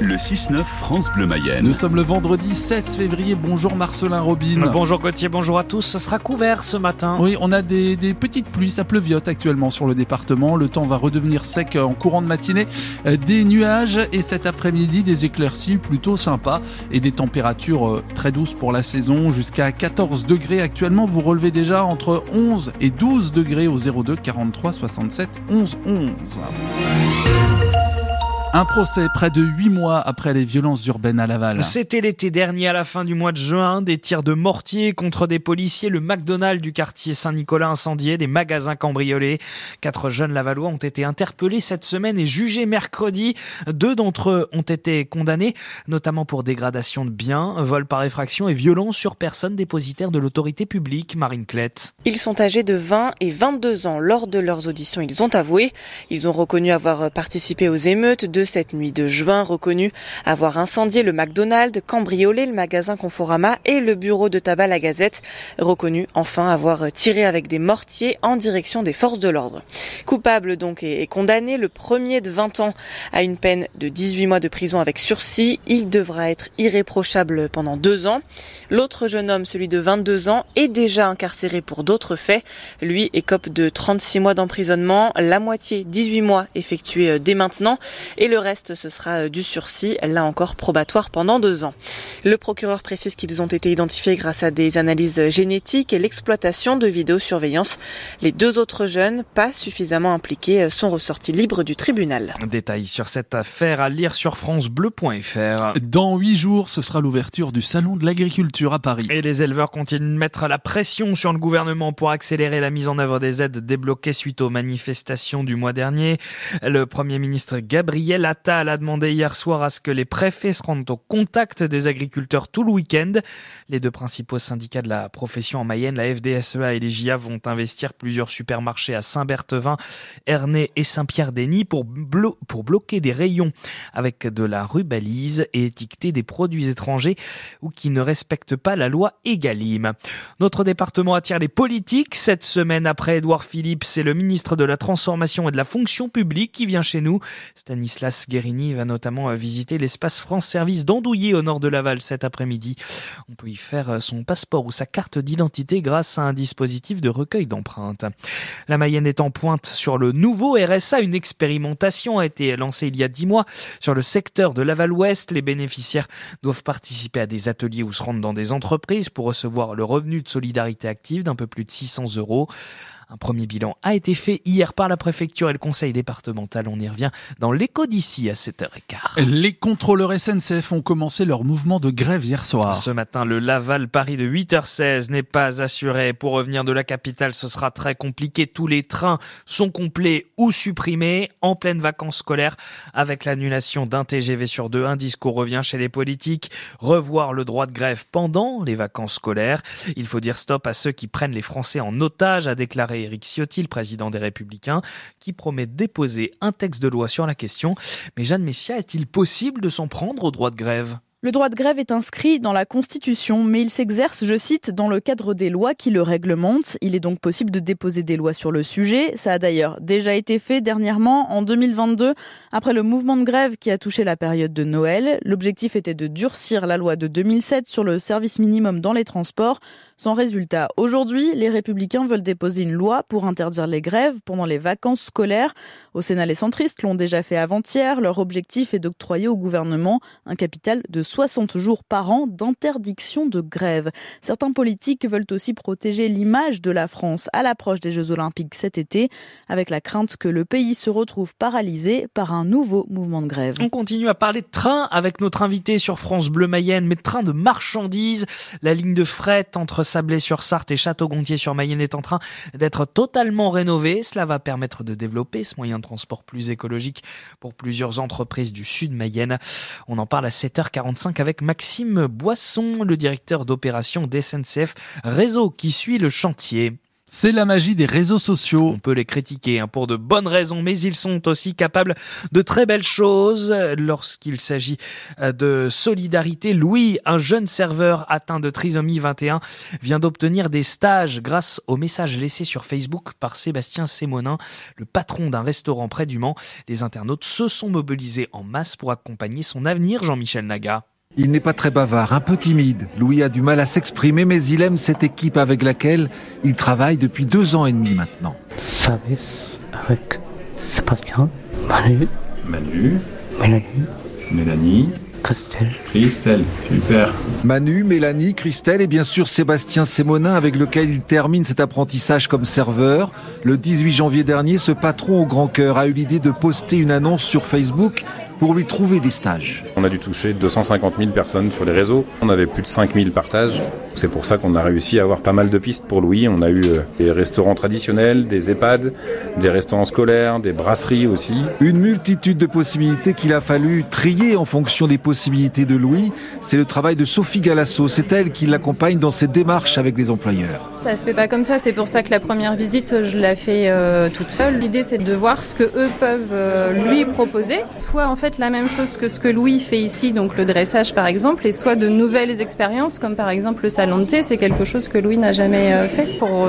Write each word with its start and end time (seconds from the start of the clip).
Le 0.00 0.16
6-9 0.16 0.64
France 0.64 1.08
Bleu 1.14 1.24
Mayenne. 1.26 1.64
Nous 1.64 1.72
sommes 1.72 1.94
le 1.94 2.02
vendredi 2.02 2.54
16 2.54 2.96
février. 2.96 3.36
Bonjour 3.36 3.76
Marcelin 3.76 4.20
Robin. 4.20 4.68
Bonjour 4.72 4.98
Gauthier, 4.98 5.28
bonjour 5.28 5.56
à 5.58 5.62
tous. 5.64 5.82
Ce 5.82 6.00
sera 6.00 6.18
couvert 6.18 6.64
ce 6.64 6.76
matin. 6.76 7.16
Oui, 7.20 7.36
on 7.40 7.52
a 7.52 7.62
des, 7.62 7.94
des 7.94 8.12
petites 8.12 8.48
pluies, 8.50 8.72
ça 8.72 8.82
pleuviote 8.84 9.28
actuellement 9.28 9.70
sur 9.70 9.86
le 9.86 9.94
département. 9.94 10.56
Le 10.56 10.66
temps 10.68 10.84
va 10.84 10.96
redevenir 10.96 11.44
sec 11.44 11.76
en 11.76 11.94
courant 11.94 12.22
de 12.22 12.26
matinée. 12.26 12.66
Euh, 13.06 13.16
Des 13.16 13.44
nuages 13.44 14.00
et 14.12 14.22
cet 14.22 14.46
après-midi 14.46 15.04
des 15.04 15.24
éclaircies 15.24 15.78
plutôt 15.78 16.16
sympas 16.16 16.60
et 16.90 16.98
des 16.98 17.12
températures 17.12 17.88
euh, 17.88 18.02
très 18.16 18.32
douces 18.32 18.52
pour 18.54 18.72
la 18.72 18.82
saison 18.82 19.32
jusqu'à 19.32 19.70
14 19.70 20.26
degrés 20.26 20.60
actuellement. 20.60 21.06
Vous 21.06 21.20
relevez 21.20 21.52
déjà 21.52 21.84
entre 21.84 22.24
11 22.32 22.72
et 22.80 22.90
12 22.90 23.30
degrés 23.30 23.68
au 23.68 23.78
02 23.78 24.16
43 24.16 24.72
67 24.72 25.28
11 25.50 25.76
11. 25.86 26.10
Un 28.56 28.64
procès 28.64 29.08
près 29.12 29.30
de 29.30 29.42
8 29.42 29.68
mois 29.68 29.98
après 29.98 30.32
les 30.32 30.44
violences 30.44 30.86
urbaines 30.86 31.18
à 31.18 31.26
Laval. 31.26 31.64
C'était 31.64 32.00
l'été 32.00 32.30
dernier, 32.30 32.68
à 32.68 32.72
la 32.72 32.84
fin 32.84 33.04
du 33.04 33.12
mois 33.16 33.32
de 33.32 33.36
juin, 33.36 33.82
des 33.82 33.98
tirs 33.98 34.22
de 34.22 34.32
mortier 34.32 34.92
contre 34.92 35.26
des 35.26 35.40
policiers, 35.40 35.88
le 35.88 35.98
McDonald's 35.98 36.62
du 36.62 36.72
quartier 36.72 37.14
Saint-Nicolas 37.14 37.66
incendié, 37.66 38.16
des 38.16 38.28
magasins 38.28 38.76
cambriolés. 38.76 39.40
Quatre 39.80 40.08
jeunes 40.08 40.32
Lavallois 40.32 40.68
ont 40.68 40.76
été 40.76 41.02
interpellés 41.02 41.58
cette 41.58 41.84
semaine 41.84 42.16
et 42.16 42.26
jugés 42.26 42.64
mercredi. 42.64 43.34
Deux 43.66 43.96
d'entre 43.96 44.30
eux 44.30 44.48
ont 44.52 44.62
été 44.62 45.04
condamnés, 45.04 45.54
notamment 45.88 46.24
pour 46.24 46.44
dégradation 46.44 47.04
de 47.04 47.10
biens, 47.10 47.56
vol 47.58 47.86
par 47.86 48.04
effraction 48.04 48.48
et 48.48 48.54
violence 48.54 48.96
sur 48.96 49.16
personne 49.16 49.56
dépositaire 49.56 50.12
de 50.12 50.20
l'autorité 50.20 50.64
publique, 50.64 51.16
Marine 51.16 51.44
Clette. 51.44 51.94
Ils 52.04 52.20
sont 52.20 52.40
âgés 52.40 52.62
de 52.62 52.74
20 52.74 53.14
et 53.18 53.32
22 53.32 53.88
ans. 53.88 53.98
Lors 53.98 54.28
de 54.28 54.38
leurs 54.38 54.68
auditions, 54.68 55.00
ils 55.00 55.24
ont 55.24 55.34
avoué. 55.34 55.72
Ils 56.08 56.28
ont 56.28 56.32
reconnu 56.32 56.70
avoir 56.70 57.10
participé 57.10 57.68
aux 57.68 57.74
émeutes 57.74 58.26
de 58.26 58.43
cette 58.44 58.72
nuit 58.72 58.92
de 58.92 59.06
juin, 59.06 59.42
reconnu 59.42 59.92
avoir 60.24 60.58
incendié 60.58 61.02
le 61.02 61.12
McDonald's, 61.12 61.80
cambriolé 61.86 62.46
le 62.46 62.52
magasin 62.52 62.96
Conforama 62.96 63.58
et 63.64 63.80
le 63.80 63.94
bureau 63.94 64.28
de 64.28 64.38
tabac 64.38 64.66
La 64.66 64.78
Gazette. 64.78 65.22
Reconnu 65.58 66.06
enfin 66.14 66.48
avoir 66.48 66.90
tiré 66.92 67.24
avec 67.24 67.48
des 67.48 67.58
mortiers 67.58 68.18
en 68.22 68.36
direction 68.36 68.82
des 68.82 68.92
forces 68.92 69.18
de 69.18 69.28
l'ordre. 69.28 69.62
Coupable 70.06 70.56
donc 70.56 70.82
et 70.82 71.06
condamné, 71.06 71.56
le 71.56 71.68
premier 71.68 72.20
de 72.20 72.30
20 72.30 72.60
ans 72.60 72.74
à 73.12 73.22
une 73.22 73.36
peine 73.36 73.66
de 73.76 73.88
18 73.88 74.26
mois 74.26 74.40
de 74.40 74.48
prison 74.48 74.80
avec 74.80 74.98
sursis. 74.98 75.60
Il 75.66 75.90
devra 75.90 76.30
être 76.30 76.48
irréprochable 76.58 77.48
pendant 77.48 77.76
deux 77.76 78.06
ans. 78.06 78.20
L'autre 78.70 79.08
jeune 79.08 79.30
homme, 79.30 79.44
celui 79.44 79.68
de 79.68 79.78
22 79.78 80.28
ans, 80.28 80.44
est 80.56 80.68
déjà 80.68 81.08
incarcéré 81.08 81.60
pour 81.60 81.84
d'autres 81.84 82.16
faits. 82.16 82.44
Lui 82.80 83.10
écope 83.12 83.48
de 83.48 83.68
36 83.68 84.20
mois 84.20 84.34
d'emprisonnement, 84.34 85.12
la 85.16 85.40
moitié 85.40 85.84
18 85.84 86.22
mois 86.22 86.46
effectués 86.54 87.18
dès 87.18 87.34
maintenant 87.34 87.78
et 88.18 88.28
le 88.28 88.33
reste 88.36 88.74
ce 88.74 88.88
sera 88.88 89.28
du 89.28 89.42
sursis, 89.42 89.96
là 90.02 90.24
encore 90.24 90.56
probatoire 90.56 91.10
pendant 91.10 91.40
deux 91.40 91.64
ans. 91.64 91.74
Le 92.24 92.36
procureur 92.36 92.82
précise 92.82 93.14
qu'ils 93.14 93.42
ont 93.42 93.46
été 93.46 93.70
identifiés 93.70 94.16
grâce 94.16 94.42
à 94.42 94.50
des 94.50 94.78
analyses 94.78 95.28
génétiques 95.28 95.92
et 95.92 95.98
l'exploitation 95.98 96.76
de 96.76 96.86
vidéosurveillance. 96.86 97.78
Les 98.20 98.32
deux 98.32 98.58
autres 98.58 98.86
jeunes, 98.86 99.24
pas 99.34 99.52
suffisamment 99.52 100.14
impliqués, 100.14 100.68
sont 100.70 100.90
ressortis 100.90 101.32
libres 101.32 101.62
du 101.62 101.76
tribunal. 101.76 102.34
Détails 102.46 102.86
sur 102.86 103.08
cette 103.08 103.34
affaire 103.34 103.80
à 103.80 103.88
lire 103.88 104.14
sur 104.14 104.36
francebleu.fr. 104.36 105.74
Dans 105.82 106.16
huit 106.16 106.36
jours, 106.36 106.68
ce 106.68 106.82
sera 106.82 107.00
l'ouverture 107.00 107.52
du 107.52 107.62
Salon 107.62 107.96
de 107.96 108.04
l'agriculture 108.04 108.72
à 108.72 108.78
Paris. 108.78 109.04
Et 109.10 109.22
les 109.22 109.42
éleveurs 109.42 109.70
continuent 109.70 110.14
de 110.14 110.18
mettre 110.18 110.48
la 110.48 110.58
pression 110.58 111.14
sur 111.14 111.32
le 111.32 111.38
gouvernement 111.38 111.92
pour 111.92 112.10
accélérer 112.10 112.60
la 112.60 112.70
mise 112.70 112.88
en 112.88 112.98
œuvre 112.98 113.18
des 113.18 113.42
aides 113.42 113.58
débloquées 113.58 114.12
suite 114.12 114.40
aux 114.40 114.50
manifestations 114.50 115.44
du 115.44 115.56
mois 115.56 115.72
dernier. 115.72 116.18
Le 116.62 116.86
Premier 116.86 117.18
ministre 117.18 117.58
Gabriel 117.58 118.23
Attal 118.26 118.68
a 118.68 118.76
demandé 118.76 119.12
hier 119.12 119.34
soir 119.34 119.62
à 119.62 119.70
ce 119.70 119.80
que 119.80 119.90
les 119.90 120.04
préfets 120.04 120.52
se 120.52 120.62
rendent 120.62 120.88
au 120.90 120.96
contact 120.96 121.62
des 121.62 121.86
agriculteurs 121.86 122.48
tout 122.48 122.62
le 122.62 122.72
week-end. 122.72 123.12
Les 123.68 123.80
deux 123.80 123.90
principaux 123.90 124.38
syndicats 124.38 124.82
de 124.82 124.88
la 124.88 125.08
profession 125.08 125.60
en 125.60 125.64
Mayenne, 125.64 125.96
la 125.96 126.14
FDSEA 126.14 126.74
et 126.74 126.80
les 126.80 126.90
JA, 126.90 127.16
vont 127.16 127.40
investir 127.44 127.92
plusieurs 127.92 128.28
supermarchés 128.28 128.94
à 128.94 129.02
Saint-Berthevin, 129.02 129.76
Ernée 130.26 130.70
et 130.76 130.84
Saint-Pierre-Denis 130.84 131.64
pour, 131.64 131.86
pour 132.48 132.64
bloquer 132.64 133.00
des 133.00 133.12
rayons 133.12 133.52
avec 133.92 134.26
de 134.26 134.44
la 134.44 134.64
rubalise 134.64 135.46
et 135.52 135.66
étiqueter 135.66 136.12
des 136.12 136.22
produits 136.22 136.68
étrangers 136.68 137.16
ou 137.62 137.70
qui 137.70 137.90
ne 137.90 138.00
respectent 138.00 138.56
pas 138.56 138.76
la 138.76 138.88
loi 138.88 139.14
Egalim. 139.24 139.92
Notre 140.40 140.64
département 140.64 141.14
attire 141.14 141.38
les 141.38 141.48
politiques. 141.48 142.14
Cette 142.14 142.44
semaine 142.44 142.86
après 142.86 143.18
Édouard 143.18 143.44
Philippe, 143.44 143.84
c'est 143.84 144.02
le 144.02 144.14
ministre 144.14 144.56
de 144.56 144.64
la 144.64 144.76
Transformation 144.76 145.48
et 145.48 145.52
de 145.52 145.56
la 145.56 145.64
Fonction 145.64 146.08
publique 146.08 146.52
qui 146.52 146.66
vient 146.66 146.82
chez 146.82 147.00
nous. 147.00 147.20
Stanislas 147.54 148.13
Guérini 148.28 148.74
va 148.74 148.84
notamment 148.84 149.32
visiter 149.34 149.78
l'espace 149.78 150.20
France 150.20 150.46
Service 150.46 150.84
d'Andouillé 150.84 151.34
au 151.34 151.42
nord 151.42 151.60
de 151.60 151.68
Laval 151.68 152.00
cet 152.00 152.24
après-midi. 152.24 152.76
On 153.28 153.34
peut 153.34 153.48
y 153.48 153.56
faire 153.56 154.00
son 154.00 154.24
passeport 154.24 154.64
ou 154.66 154.70
sa 154.70 154.86
carte 154.86 155.18
d'identité 155.18 155.82
grâce 155.82 156.18
à 156.18 156.22
un 156.22 156.32
dispositif 156.32 157.00
de 157.00 157.08
recueil 157.08 157.46
d'empreintes. 157.46 158.04
La 158.68 158.78
Mayenne 158.78 159.06
est 159.06 159.20
en 159.20 159.30
pointe 159.30 159.66
sur 159.66 159.98
le 159.98 160.12
nouveau 160.12 160.56
RSA. 160.56 161.00
Une 161.00 161.14
expérimentation 161.14 162.18
a 162.18 162.26
été 162.26 162.56
lancée 162.56 162.88
il 162.88 162.96
y 162.96 163.04
a 163.04 163.08
dix 163.08 163.26
mois 163.26 163.44
sur 163.80 163.94
le 163.94 164.02
secteur 164.02 164.54
de 164.54 164.62
Laval-Ouest. 164.62 165.32
Les 165.32 165.42
bénéficiaires 165.42 166.08
doivent 166.42 166.62
participer 166.62 167.20
à 167.20 167.26
des 167.26 167.48
ateliers 167.48 167.82
ou 167.82 167.92
se 167.92 168.02
rendre 168.02 168.20
dans 168.20 168.34
des 168.34 168.52
entreprises 168.52 169.08
pour 169.08 169.26
recevoir 169.26 169.74
le 169.74 169.84
revenu 169.84 170.22
de 170.22 170.28
solidarité 170.28 170.88
active 170.88 171.24
d'un 171.24 171.34
peu 171.34 171.46
plus 171.46 171.64
de 171.64 171.70
600 171.70 172.16
euros. 172.16 172.48
Un 173.08 173.16
premier 173.16 173.46
bilan 173.46 173.76
a 173.82 173.94
été 173.94 174.14
fait 174.14 174.40
hier 174.44 174.72
par 174.72 174.88
la 174.88 174.96
préfecture 174.96 175.50
et 175.50 175.52
le 175.52 175.58
conseil 175.58 175.92
départemental. 175.92 176.68
On 176.68 176.78
y 176.78 176.88
revient 176.88 177.10
dans 177.38 177.52
l'écho 177.52 177.86
d'ici 177.86 178.30
à 178.30 178.32
7h15. 178.32 179.24
Les 179.24 179.52
contrôleurs 179.52 180.18
SNCF 180.18 180.72
ont 180.72 180.82
commencé 180.82 181.24
leur 181.24 181.44
mouvement 181.44 181.80
de 181.80 181.90
grève 181.90 182.24
hier 182.24 182.46
soir. 182.46 182.76
Ce 182.76 182.90
matin, 182.90 183.24
le 183.24 183.38
Laval-Paris 183.38 184.16
de 184.16 184.28
8h16 184.28 185.10
n'est 185.10 185.22
pas 185.22 185.62
assuré. 185.62 186.12
Pour 186.12 186.32
revenir 186.32 186.64
de 186.64 186.72
la 186.72 186.84
capitale, 186.84 187.34
ce 187.34 187.48
sera 187.48 187.70
très 187.70 187.94
compliqué. 187.94 188.46
Tous 188.46 188.66
les 188.66 188.82
trains 188.82 189.18
sont 189.44 189.70
complets 189.70 190.26
ou 190.36 190.50
supprimés 190.50 191.30
en 191.42 191.56
pleine 191.56 191.80
vacances 191.80 192.18
scolaires 192.18 192.56
avec 192.92 193.24
l'annulation 193.24 193.86
d'un 193.86 194.04
TGV 194.04 194.46
sur 194.46 194.70
deux. 194.70 194.84
Un 194.84 194.96
discours 194.96 195.34
revient 195.34 195.60
chez 195.62 195.78
les 195.78 195.88
politiques. 195.88 196.50
Revoir 196.78 197.32
le 197.32 197.44
droit 197.44 197.66
de 197.66 197.72
grève 197.72 198.04
pendant 198.10 198.62
les 198.62 198.74
vacances 198.74 199.14
scolaires. 199.14 199.62
Il 199.96 200.06
faut 200.06 200.20
dire 200.20 200.36
stop 200.36 200.66
à 200.66 200.72
ceux 200.72 200.92
qui 200.92 201.06
prennent 201.06 201.32
les 201.32 201.42
Français 201.42 201.80
en 201.80 202.00
otage, 202.00 202.48
a 202.48 202.54
déclaré 202.54 202.93
Éric 203.02 203.24
Ciotti, 203.24 203.62
le 203.62 203.68
président 203.68 204.10
des 204.10 204.18
Républicains, 204.18 204.82
qui 205.20 205.32
promet 205.32 205.66
de 205.66 205.74
déposer 205.74 206.32
un 206.40 206.52
texte 206.52 206.82
de 206.82 206.88
loi 206.88 207.08
sur 207.08 207.26
la 207.26 207.34
question. 207.34 207.74
Mais 208.16 208.24
Jeanne 208.24 208.42
Messia, 208.42 208.78
est-il 208.78 209.06
possible 209.06 209.60
de 209.60 209.68
s'en 209.68 209.88
prendre 209.88 210.24
au 210.24 210.30
droit 210.30 210.50
de 210.50 210.56
grève? 210.56 210.98
Le 211.24 211.32
droit 211.32 211.48
de 211.48 211.54
grève 211.54 211.78
est 211.78 211.90
inscrit 211.90 212.38
dans 212.38 212.52
la 212.52 212.66
Constitution, 212.66 213.44
mais 213.44 213.62
il 213.62 213.70
s'exerce, 213.70 214.26
je 214.26 214.36
cite, 214.36 214.70
dans 214.70 214.88
le 214.88 215.00
cadre 215.00 215.32
des 215.32 215.48
lois 215.48 215.72
qui 215.72 215.90
le 215.90 216.02
réglementent. 216.02 216.76
Il 216.82 216.94
est 216.94 217.00
donc 217.00 217.18
possible 217.18 217.50
de 217.50 217.60
déposer 217.60 218.02
des 218.02 218.18
lois 218.18 218.34
sur 218.34 218.52
le 218.52 218.62
sujet. 218.62 219.16
Ça 219.16 219.32
a 219.32 219.38
d'ailleurs 219.38 219.80
déjà 219.80 220.12
été 220.12 220.38
fait 220.38 220.60
dernièrement, 220.60 221.32
en 221.32 221.40
2022, 221.40 222.12
après 222.52 222.74
le 222.74 222.82
mouvement 222.82 223.16
de 223.16 223.24
grève 223.24 223.56
qui 223.56 223.70
a 223.70 223.78
touché 223.78 224.04
la 224.04 224.18
période 224.18 224.52
de 224.52 224.64
Noël. 224.64 225.18
L'objectif 225.24 225.76
était 225.76 225.94
de 225.94 226.08
durcir 226.08 226.66
la 226.66 226.76
loi 226.76 226.94
de 226.96 227.06
2007 227.06 227.68
sur 227.68 227.84
le 227.84 227.98
service 227.98 228.38
minimum 228.38 228.82
dans 228.82 228.92
les 228.92 229.04
transports. 229.04 229.60
Sans 229.96 230.14
résultat, 230.14 230.68
aujourd'hui, 230.76 231.34
les 231.34 231.48
républicains 231.48 232.04
veulent 232.04 232.22
déposer 232.22 232.62
une 232.62 232.72
loi 232.72 233.04
pour 233.08 233.26
interdire 233.26 233.68
les 233.68 233.80
grèves 233.80 234.16
pendant 234.24 234.44
les 234.44 234.58
vacances 234.58 235.02
scolaires. 235.02 235.54
Au 235.94 236.02
Sénat, 236.02 236.26
les 236.26 236.34
centristes 236.34 236.82
l'ont 236.82 236.96
déjà 236.96 237.22
fait 237.22 237.36
avant-hier. 237.36 238.00
Leur 238.00 238.18
objectif 238.18 238.74
est 238.74 238.80
d'octroyer 238.80 239.28
au 239.28 239.36
gouvernement 239.36 240.00
un 240.26 240.34
capital 240.34 240.82
de 240.88 241.02
60 241.04 241.58
jours 241.58 241.84
par 241.84 242.10
an 242.10 242.26
d'interdiction 242.26 243.26
de 243.26 243.40
grève. 243.40 243.90
Certains 244.20 244.50
politiques 244.50 245.08
veulent 245.08 245.26
aussi 245.30 245.54
protéger 245.54 246.08
l'image 246.08 246.60
de 246.60 246.72
la 246.72 246.88
France 246.88 247.28
à 247.32 247.44
l'approche 247.44 247.78
des 247.78 247.92
Jeux 247.92 248.10
Olympiques 248.10 248.56
cet 248.56 248.78
été, 248.78 249.10
avec 249.48 249.70
la 249.70 249.80
crainte 249.80 250.16
que 250.16 250.28
le 250.28 250.44
pays 250.44 250.74
se 250.74 250.90
retrouve 250.90 251.34
paralysé 251.38 252.08
par 252.14 252.32
un 252.32 252.44
nouveau 252.44 252.84
mouvement 252.90 253.22
de 253.22 253.28
grève. 253.28 253.58
On 253.60 253.68
continue 253.68 254.08
à 254.08 254.14
parler 254.14 254.40
de 254.40 254.50
train 254.50 254.88
avec 254.90 255.20
notre 255.20 255.42
invité 255.42 255.78
sur 255.78 256.00
France 256.00 256.30
Bleu 256.30 256.48
Mayenne, 256.48 256.86
mais 256.86 256.96
de 256.96 257.02
train 257.02 257.22
de 257.22 257.32
marchandises. 257.32 258.26
La 258.60 258.74
ligne 258.74 258.94
de 258.94 259.04
fret 259.04 259.46
entre 259.54 259.83
Sablé-sur-Sarthe 259.84 260.70
et 260.70 260.76
Château-Gontier-sur-Mayenne 260.76 261.80
est 261.80 261.94
en 261.94 262.02
train 262.02 262.18
d'être 262.54 262.84
totalement 262.86 263.50
rénovée. 263.50 264.02
Cela 264.02 264.24
va 264.26 264.38
permettre 264.38 264.82
de 264.82 264.94
développer 264.94 265.44
ce 265.44 265.54
moyen 265.56 265.78
de 265.78 265.82
transport 265.82 266.24
plus 266.24 266.50
écologique 266.50 267.04
pour 267.40 267.54
plusieurs 267.54 268.00
entreprises 268.00 268.52
du 268.52 268.64
sud 268.64 268.92
Mayenne. 268.92 269.38
On 269.86 269.98
en 269.98 270.06
parle 270.06 270.26
à 270.26 270.30
7h45 270.30 271.20
avec 271.20 271.42
Maxime 271.42 272.06
Boisson, 272.06 272.82
le 272.82 272.96
directeur 272.96 273.44
d'opération 273.44 274.06
d'SNCF 274.06 274.74
Réseau 275.04 275.50
qui 275.50 275.70
suit 275.70 275.98
le 275.98 276.08
chantier. 276.08 276.78
C'est 277.16 277.30
la 277.30 277.44
magie 277.44 277.76
des 277.76 277.86
réseaux 277.86 278.18
sociaux. 278.18 278.70
On 278.74 278.80
peut 278.80 278.90
les 278.90 279.04
critiquer 279.04 279.60
hein, 279.60 279.68
pour 279.68 279.86
de 279.86 279.94
bonnes 279.94 280.26
raisons, 280.26 280.62
mais 280.62 280.76
ils 280.76 280.96
sont 280.96 281.28
aussi 281.28 281.54
capables 281.54 281.94
de 282.32 282.42
très 282.42 282.66
belles 282.66 282.82
choses. 282.82 283.54
Lorsqu'il 283.78 284.40
s'agit 284.40 284.78
euh, 285.20 285.30
de 285.30 285.68
solidarité, 285.70 286.54
Louis, 286.54 286.98
un 287.04 287.18
jeune 287.18 287.46
serveur 287.46 288.04
atteint 288.08 288.40
de 288.40 288.50
trisomie 288.50 288.98
21, 288.98 289.38
vient 289.80 290.00
d'obtenir 290.00 290.50
des 290.50 290.64
stages 290.64 291.22
grâce 291.22 291.62
aux 291.68 291.76
messages 291.76 292.18
laissés 292.18 292.44
sur 292.44 292.64
Facebook 292.64 293.12
par 293.20 293.36
Sébastien 293.36 293.86
Sémonin, 293.86 294.36
le 294.76 294.84
patron 294.84 295.30
d'un 295.30 295.42
restaurant 295.42 295.88
près 295.88 296.06
du 296.06 296.18
Mans. 296.18 296.34
Les 296.66 296.82
internautes 296.82 297.24
se 297.24 297.46
sont 297.46 297.70
mobilisés 297.70 298.28
en 298.32 298.42
masse 298.42 298.74
pour 298.74 298.90
accompagner 298.90 299.42
son 299.42 299.66
avenir, 299.66 300.02
Jean-Michel 300.02 300.46
Naga. 300.46 300.84
Il 301.16 301.30
n'est 301.30 301.40
pas 301.40 301.52
très 301.52 301.70
bavard, 301.70 302.12
un 302.12 302.18
peu 302.20 302.36
timide. 302.36 302.88
Louis 302.98 303.22
a 303.22 303.28
du 303.28 303.40
mal 303.40 303.60
à 303.60 303.66
s'exprimer, 303.66 304.24
mais 304.24 304.44
il 304.44 304.62
aime 304.62 304.76
cette 304.76 305.04
équipe 305.04 305.36
avec 305.36 305.62
laquelle 305.62 306.10
il 306.42 306.54
travaille 306.54 306.96
depuis 306.96 307.24
deux 307.24 307.54
ans 307.54 307.66
et 307.66 307.72
demi 307.72 307.94
maintenant. 307.94 308.34
Service 308.58 309.20
avec 309.72 310.18
Sébastien, 310.56 311.28
Manu, 311.68 312.08
Manu, 312.48 312.98
Mélanie, 313.40 313.62
Mélanie, 314.32 314.88
Christelle. 315.22 315.72
Christelle, 315.86 316.44
super. 316.68 317.14
Manu, 317.44 317.84
Mélanie, 317.84 318.34
Christelle 318.34 318.82
et 318.82 318.86
bien 318.86 319.04
sûr 319.04 319.28
Sébastien 319.28 319.84
Sémonin 319.84 320.34
avec 320.34 320.56
lequel 320.56 320.90
il 320.90 321.00
termine 321.00 321.44
cet 321.44 321.60
apprentissage 321.60 322.28
comme 322.28 322.44
serveur. 322.44 323.10
Le 323.42 323.56
18 323.56 323.92
janvier 323.92 324.24
dernier, 324.24 324.58
ce 324.58 324.72
patron 324.72 325.22
au 325.22 325.26
grand 325.26 325.46
cœur 325.46 325.78
a 325.78 325.86
eu 325.86 325.92
l'idée 325.92 326.18
de 326.18 326.30
poster 326.30 326.76
une 326.76 326.90
annonce 326.90 327.22
sur 327.22 327.46
Facebook 327.46 328.04
pour 328.38 328.54
lui 328.54 328.64
trouver 328.64 329.00
des 329.00 329.10
stages. 329.10 329.64
On 329.76 329.84
a 329.84 329.88
dû 329.88 329.98
toucher 329.98 330.32
250 330.32 330.94
000 330.98 331.10
personnes 331.10 331.50
sur 331.50 331.64
les 331.64 331.72
réseaux. 331.72 332.04
On 332.22 332.28
avait 332.28 332.46
plus 332.46 332.62
de 332.62 332.68
5 332.68 332.94
000 332.94 333.10
partages. 333.10 333.62
C'est 333.94 334.10
pour 334.10 334.24
ça 334.24 334.38
qu'on 334.38 334.56
a 334.56 334.62
réussi 334.62 334.98
à 334.98 335.02
avoir 335.02 335.20
pas 335.20 335.32
mal 335.32 335.50
de 335.50 335.58
pistes 335.58 335.86
pour 335.86 336.00
Louis. 336.00 336.28
On 336.28 336.42
a 336.42 336.50
eu 336.50 336.62
euh, 336.64 336.80
des 336.98 337.12
restaurants 337.12 337.54
traditionnels, 337.54 338.26
des 338.26 338.50
EHPAD, 338.50 338.92
des 339.38 339.50
restaurants 339.50 339.84
scolaires, 339.84 340.40
des 340.40 340.52
brasseries 340.52 341.06
aussi. 341.06 341.34
Une 341.60 341.78
multitude 341.78 342.36
de 342.38 342.46
possibilités 342.46 343.14
qu'il 343.14 343.32
a 343.32 343.40
fallu 343.40 343.84
trier 343.88 344.36
en 344.36 344.44
fonction 344.44 344.86
des 344.86 344.98
possibilités 344.98 345.64
de 345.64 345.76
Louis. 345.76 346.12
C'est 346.40 346.56
le 346.56 346.64
travail 346.64 346.96
de 346.96 347.04
Sophie 347.04 347.40
Galasso. 347.40 347.86
C'est 347.88 348.12
elle 348.12 348.32
qui 348.32 348.46
l'accompagne 348.46 348.98
dans 348.98 349.10
ses 349.12 349.28
démarches 349.28 349.78
avec 349.78 349.96
les 349.96 350.10
employeurs. 350.10 350.70
Ça 350.80 350.96
se 350.96 351.04
fait 351.04 351.14
pas 351.14 351.28
comme 351.28 351.44
ça, 351.44 351.58
c'est 351.58 351.72
pour 351.72 351.88
ça 351.88 352.02
que 352.02 352.10
la 352.10 352.20
première 352.20 352.56
visite, 352.56 353.04
je 353.04 353.16
la 353.16 353.36
fais 353.36 353.70
euh, 353.70 354.10
toute 354.10 354.30
seule. 354.30 354.58
L'idée, 354.58 354.82
c'est 354.82 354.98
de 354.98 355.14
voir 355.14 355.44
ce 355.44 355.54
que 355.54 355.64
eux 355.64 355.88
peuvent 355.98 356.32
euh, 356.32 356.72
lui 356.90 357.04
proposer. 357.06 357.60
Soit 357.78 358.06
en 358.06 358.16
fait 358.16 358.23
la 358.38 358.50
même 358.50 358.68
chose 358.68 358.96
que 358.96 359.08
ce 359.08 359.20
que 359.20 359.28
Louis 359.28 359.60
fait 359.60 359.80
ici, 359.80 360.12
donc 360.12 360.36
le 360.36 360.44
dressage 360.44 360.94
par 360.94 361.06
exemple, 361.06 361.46
et 361.46 361.52
soit 361.52 361.76
de 361.76 361.88
nouvelles 361.88 362.40
expériences, 362.40 362.98
comme 362.98 363.16
par 363.16 363.28
exemple 363.28 363.64
le 363.64 363.70
salon 363.70 363.98
de 363.98 364.04
thé, 364.04 364.22
c'est 364.22 364.36
quelque 364.36 364.64
chose 364.64 364.88
que 364.88 364.98
Louis 364.98 365.18
n'a 365.18 365.32
jamais 365.32 365.72
euh, 365.72 365.88
fait 365.88 366.18
pour 366.18 366.48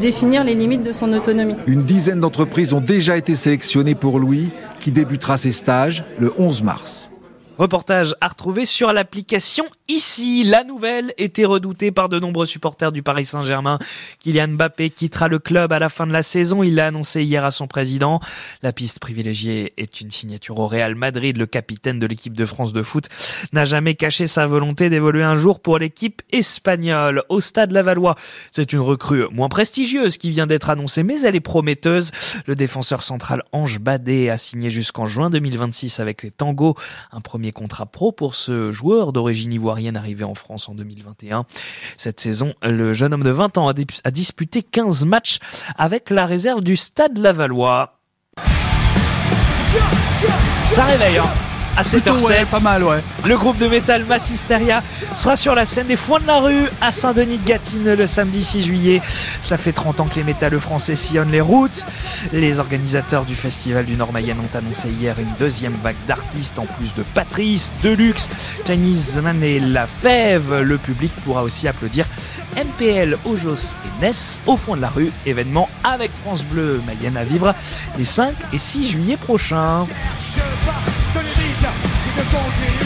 définir 0.00 0.44
les 0.44 0.54
limites 0.54 0.82
de 0.82 0.92
son 0.92 1.12
autonomie. 1.12 1.56
Une 1.66 1.84
dizaine 1.84 2.20
d'entreprises 2.20 2.72
ont 2.72 2.80
déjà 2.80 3.16
été 3.16 3.34
sélectionnées 3.34 3.94
pour 3.94 4.18
Louis, 4.18 4.50
qui 4.80 4.92
débutera 4.92 5.36
ses 5.36 5.52
stages 5.52 6.04
le 6.18 6.32
11 6.38 6.62
mars. 6.62 7.10
Reportage 7.58 8.14
à 8.20 8.28
retrouver 8.28 8.64
sur 8.66 8.92
l'application 8.92 9.64
ici. 9.88 10.44
La 10.44 10.64
nouvelle 10.64 11.14
était 11.16 11.46
redoutée 11.46 11.90
par 11.90 12.10
de 12.10 12.20
nombreux 12.20 12.44
supporters 12.44 12.92
du 12.92 13.02
Paris 13.02 13.24
Saint-Germain. 13.24 13.78
Kylian 14.20 14.48
Mbappé 14.48 14.90
quittera 14.90 15.28
le 15.28 15.38
club 15.38 15.72
à 15.72 15.78
la 15.78 15.88
fin 15.88 16.06
de 16.06 16.12
la 16.12 16.22
saison. 16.22 16.62
Il 16.62 16.74
l'a 16.74 16.88
annoncé 16.88 17.22
hier 17.22 17.44
à 17.44 17.50
son 17.50 17.66
président. 17.66 18.20
La 18.62 18.72
piste 18.72 18.98
privilégiée 18.98 19.72
est 19.78 20.02
une 20.02 20.10
signature 20.10 20.58
au 20.58 20.68
Real 20.68 20.94
Madrid. 20.94 21.36
Le 21.38 21.46
capitaine 21.46 21.98
de 21.98 22.06
l'équipe 22.06 22.34
de 22.34 22.44
France 22.44 22.74
de 22.74 22.82
foot 22.82 23.08
n'a 23.54 23.64
jamais 23.64 23.94
caché 23.94 24.26
sa 24.26 24.46
volonté 24.46 24.90
d'évoluer 24.90 25.24
un 25.24 25.34
jour 25.34 25.60
pour 25.60 25.78
l'équipe 25.78 26.20
espagnole. 26.32 27.22
Au 27.30 27.40
stade 27.40 27.72
Lavallois, 27.72 28.16
c'est 28.52 28.74
une 28.74 28.80
recrue 28.80 29.24
moins 29.32 29.48
prestigieuse 29.48 30.18
qui 30.18 30.30
vient 30.30 30.46
d'être 30.46 30.68
annoncée, 30.68 31.02
mais 31.02 31.22
elle 31.22 31.34
est 31.34 31.40
prometteuse. 31.40 32.10
Le 32.44 32.54
défenseur 32.54 33.02
central 33.02 33.42
Ange 33.52 33.80
Badé 33.80 34.28
a 34.28 34.36
signé 34.36 34.68
jusqu'en 34.68 35.06
juin 35.06 35.30
2026 35.30 35.98
avec 36.00 36.22
les 36.22 36.30
Tangos 36.30 36.74
un 37.10 37.20
premier 37.20 37.52
contrat 37.52 37.86
pro 37.86 38.12
pour 38.12 38.34
ce 38.34 38.70
joueur 38.70 39.14
d'origine 39.14 39.52
ivoirienne 39.52 39.77
arrivé 39.96 40.24
en 40.24 40.34
France 40.34 40.68
en 40.68 40.74
2021. 40.74 41.46
Cette 41.96 42.20
saison, 42.20 42.54
le 42.62 42.92
jeune 42.92 43.14
homme 43.14 43.22
de 43.22 43.30
20 43.30 43.58
ans 43.58 43.68
a, 43.68 44.10
disputé 44.10 44.62
15 44.62 45.04
matchs 45.04 45.38
avec 45.76 46.10
la 46.10 46.26
réserve 46.26 46.62
du 46.62 46.76
Stade 46.76 47.18
Lavallois. 47.18 48.00
Ça 50.70 50.84
réveille, 50.84 51.18
hein 51.18 51.47
à 51.78 51.82
7h07. 51.82 52.46
pas 52.46 52.58
mal, 52.58 52.82
ouais. 52.82 52.98
Le 53.24 53.38
groupe 53.38 53.56
de 53.58 53.68
métal 53.68 54.04
Massisteria 54.04 54.82
sera 55.14 55.36
sur 55.36 55.54
la 55.54 55.64
scène 55.64 55.86
des 55.86 55.94
Foins 55.94 56.18
de 56.18 56.26
la 56.26 56.38
Rue 56.40 56.68
à 56.80 56.90
Saint-Denis-de-Gatine 56.90 57.94
le 57.94 58.06
samedi 58.08 58.42
6 58.42 58.62
juillet. 58.62 59.00
Cela 59.40 59.58
fait 59.58 59.70
30 59.70 60.00
ans 60.00 60.06
que 60.06 60.16
les 60.16 60.24
métalleux 60.24 60.58
français 60.58 60.96
sillonnent 60.96 61.30
les 61.30 61.40
routes. 61.40 61.86
Les 62.32 62.58
organisateurs 62.58 63.24
du 63.24 63.36
Festival 63.36 63.84
du 63.84 63.94
Nord-Mayenne 63.94 64.38
ont 64.40 64.58
annoncé 64.58 64.88
hier 64.88 65.20
une 65.20 65.32
deuxième 65.38 65.76
vague 65.80 65.94
d'artistes 66.08 66.58
en 66.58 66.66
plus 66.66 66.96
de 66.96 67.04
Patrice, 67.14 67.70
Deluxe, 67.80 68.28
Chinese 68.66 69.16
Man 69.22 69.40
et 69.44 69.60
La 69.60 69.86
Fève. 69.86 70.60
Le 70.62 70.78
public 70.78 71.12
pourra 71.24 71.44
aussi 71.44 71.68
applaudir 71.68 72.06
MPL, 72.56 73.16
Ojos 73.24 73.76
et 73.84 74.04
Ness 74.04 74.40
au 74.46 74.56
fond 74.56 74.74
de 74.74 74.80
la 74.80 74.88
rue. 74.88 75.12
Événement 75.26 75.68
avec 75.84 76.10
France 76.24 76.42
Bleu 76.42 76.82
Mayenne 76.88 77.16
à 77.16 77.22
vivre 77.22 77.54
les 77.96 78.04
5 78.04 78.34
et 78.52 78.58
6 78.58 78.90
juillet 78.90 79.16
prochains. 79.16 79.86
Je 82.30 82.36
de 82.36 82.77